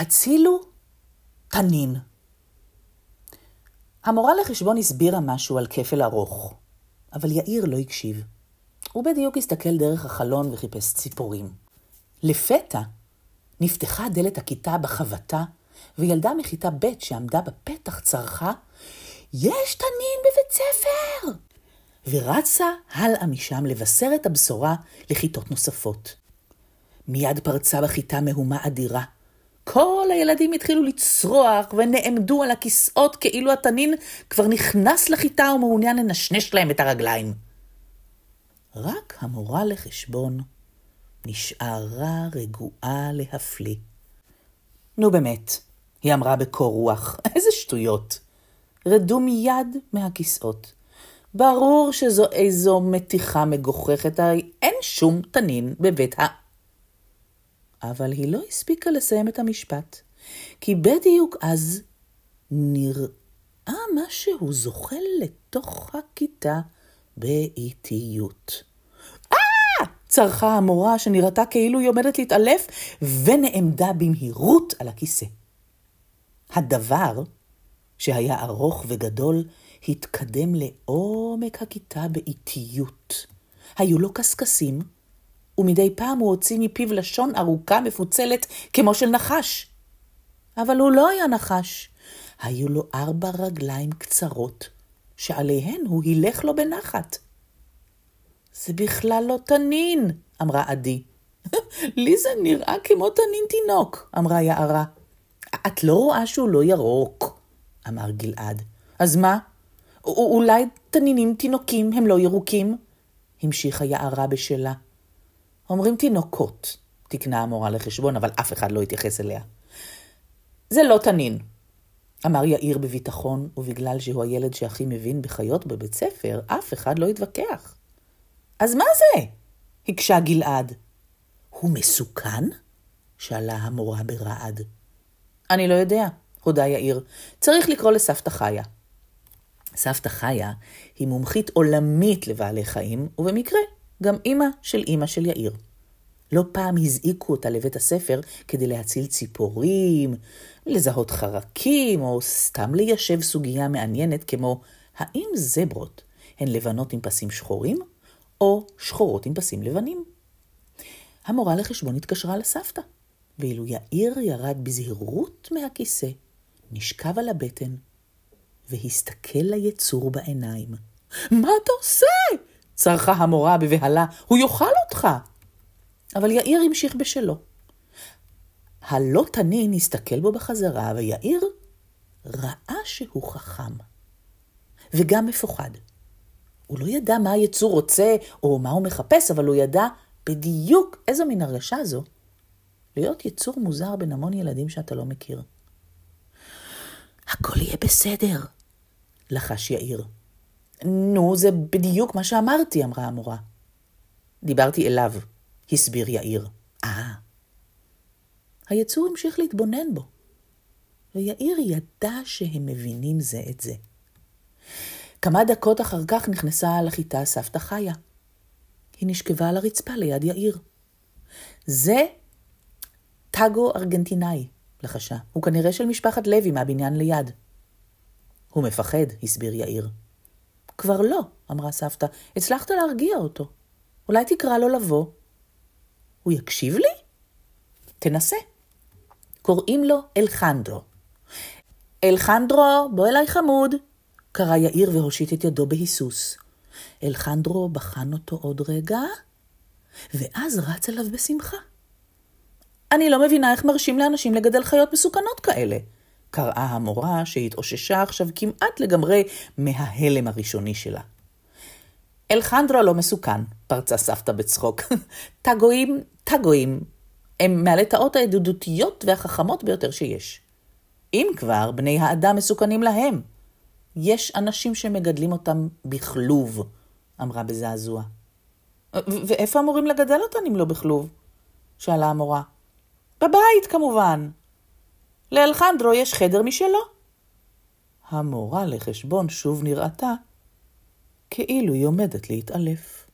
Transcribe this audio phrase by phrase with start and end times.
[0.00, 0.60] הצילו
[1.48, 1.96] תנין.
[4.04, 6.54] המורה לחשבון הסבירה משהו על כפל ארוך,
[7.12, 8.22] אבל יאיר לא הקשיב.
[8.92, 11.52] הוא בדיוק הסתכל דרך החלון וחיפש ציפורים.
[12.22, 12.80] לפתע
[13.60, 15.44] נפתחה דלת הכיתה בחבטה,
[15.98, 18.52] וילדה מכיתה ב' שעמדה בפתח צרחה,
[19.32, 21.32] יש תנין בבית ספר!
[22.06, 24.74] ורצה הלאה משם לבשר את הבשורה
[25.10, 26.14] לכיתות נוספות.
[27.08, 29.04] מיד פרצה בכיתה מהומה אדירה.
[29.72, 33.94] כל הילדים התחילו לצרוח ונעמדו על הכיסאות כאילו התנין
[34.30, 37.34] כבר נכנס לכיתה ומעוניין לנשנש להם את הרגליים.
[38.76, 40.40] רק המורה לחשבון
[41.26, 43.76] נשארה רגועה להפליא.
[44.98, 45.58] נו באמת,
[46.02, 48.18] היא אמרה בקור רוח, איזה שטויות.
[48.86, 50.72] רדו מיד מהכיסאות.
[51.34, 56.47] ברור שזו איזו מתיחה מגוחכת, הרי אין שום תנין בבית ה...
[57.82, 60.00] אבל היא לא הספיקה לסיים את המשפט,
[60.60, 61.82] כי בדיוק אז
[62.50, 63.08] נראה
[63.94, 66.60] משהו זוחל לתוך הכיתה
[67.16, 68.62] באיטיות.
[69.32, 69.86] אה!
[70.08, 72.66] צרחה המורה שנראתה כאילו היא עומדת להתעלף,
[73.24, 75.26] ונעמדה במהירות על הכיסא.
[76.50, 77.22] הדבר,
[77.98, 79.44] שהיה ארוך וגדול,
[79.88, 83.26] התקדם לעומק הכיתה באיטיות.
[83.78, 84.78] היו לו קשקשים,
[85.58, 89.66] ומדי פעם הוא הוציא מפיו לשון ארוכה מפוצלת כמו של נחש.
[90.56, 91.90] אבל הוא לא היה נחש,
[92.42, 94.68] היו לו ארבע רגליים קצרות,
[95.16, 97.18] שעליהן הוא הילך לו בנחת.
[98.54, 100.10] זה בכלל לא תנין,
[100.42, 101.02] אמרה עדי.
[101.96, 104.84] לי זה נראה כמו תנין תינוק, אמרה יערה.
[105.66, 107.40] את לא רואה שהוא לא ירוק,
[107.88, 108.62] אמר גלעד.
[108.98, 109.38] אז מה?
[110.04, 112.76] אולי תנינים תינוקים הם לא ירוקים?
[113.42, 114.72] המשיכה יערה בשלה.
[115.70, 116.76] אומרים תינוקות,
[117.08, 119.40] תקנה המורה לחשבון, אבל אף אחד לא התייחס אליה.
[120.70, 121.38] זה לא תנין,
[122.26, 127.74] אמר יאיר בביטחון, ובגלל שהוא הילד שהכי מבין בחיות בבית ספר, אף אחד לא התווכח.
[128.58, 129.24] אז מה זה?
[129.88, 130.72] הקשה גלעד.
[131.50, 132.44] הוא מסוכן?
[133.18, 134.60] שאלה המורה ברעד.
[135.50, 136.08] אני לא יודע,
[136.42, 137.04] הודה יאיר.
[137.40, 138.62] צריך לקרוא לסבתא חיה.
[139.76, 140.52] סבתא חיה
[140.96, 143.58] היא מומחית עולמית לבעלי חיים, ובמקרה
[144.02, 145.52] גם אימא של אימא של יאיר.
[146.32, 150.14] לא פעם הזעיקו אותה לבית הספר כדי להציל ציפורים,
[150.66, 154.60] לזהות חרקים, או סתם ליישב סוגיה מעניינת כמו
[154.96, 156.02] האם זברות
[156.38, 157.78] הן לבנות עם פסים שחורים,
[158.40, 160.04] או שחורות עם פסים לבנים.
[161.26, 162.80] המורה לחשבון התקשרה לסבתא,
[163.38, 166.08] ואילו יאיר ירד בזהירות מהכיסא,
[166.72, 167.74] נשכב על הבטן,
[168.68, 170.68] והסתכל ליצור בעיניים.
[171.30, 172.06] מה אתה עושה?
[172.78, 175.08] צרחה המורה בבהלה, הוא יאכל אותך.
[176.16, 177.38] אבל יאיר המשיך בשלו.
[178.82, 181.40] הלא תנין הסתכל בו בחזרה, ויאיר
[182.26, 183.72] ראה שהוא חכם.
[184.94, 185.70] וגם מפוחד.
[186.66, 189.84] הוא לא ידע מה היצור רוצה או מה הוא מחפש, אבל הוא ידע
[190.26, 192.04] בדיוק איזו מין הרגשה זו
[192.96, 195.42] להיות יצור מוזר בין המון ילדים שאתה לא מכיר.
[197.28, 198.40] הכל יהיה בסדר,
[199.30, 200.04] לחש יאיר.
[200.84, 203.36] נו, זה בדיוק מה שאמרתי, אמרה המורה.
[204.42, 205.12] דיברתי אליו,
[205.72, 206.48] הסביר יאיר.
[206.84, 207.14] אה.
[208.68, 210.06] היצור המשיך להתבונן בו,
[211.14, 213.72] ויאיר ידע שהם מבינים זה את זה.
[215.22, 217.92] כמה דקות אחר כך נכנסה לכיתה סבתא חיה.
[219.00, 220.58] היא נשכבה על הרצפה ליד יאיר.
[221.66, 222.06] זה
[223.30, 224.48] טאגו ארגנטינאי,
[224.82, 225.16] לחשה.
[225.32, 227.30] הוא כנראה של משפחת לוי מהבניין ליד.
[228.52, 229.88] הוא מפחד, הסביר יאיר.
[230.78, 232.06] כבר לא, אמרה סבתא.
[232.36, 233.48] הצלחת להרגיע אותו.
[234.08, 235.06] אולי תקרא לו לבוא.
[236.22, 236.88] הוא יקשיב לי?
[237.98, 238.36] תנסה.
[239.42, 240.82] קוראים לו אלחנדרו.
[242.04, 243.74] אלחנדרו, בוא אליי חמוד,
[244.32, 246.36] קרא יאיר והושיט את ידו בהיסוס.
[247.02, 249.00] אלחנדרו בחן אותו עוד רגע,
[250.14, 251.56] ואז רץ אליו בשמחה.
[252.92, 255.78] אני לא מבינה איך מרשים לאנשים לגדל חיות מסוכנות כאלה,
[256.30, 259.24] קראה המורה שהתאוששה עכשיו כמעט לגמרי
[259.58, 261.00] מההלם הראשוני שלה.
[262.30, 264.80] אלחנדרו לא מסוכן, פרצה סבתא בצחוק.
[265.42, 266.80] טאגואים, טאגואים,
[267.40, 270.40] הם מהלטאות הידידותיות והחכמות ביותר שיש.
[271.14, 273.20] אם כבר, בני האדם מסוכנים להם.
[273.96, 276.66] יש אנשים שמגדלים אותם בכלוב,
[277.22, 278.02] אמרה בזעזוע.
[279.26, 281.08] ואיפה אמורים לגדל אותן אם לא בכלוב?
[281.78, 282.42] שאלה המורה.
[283.20, 284.30] בבית, כמובן.
[285.32, 286.78] לאלחנדרו יש חדר משלו.
[288.08, 290.14] המורה לחשבון שוב נראתה
[291.30, 293.07] כאילו היא עומדת להתעלף.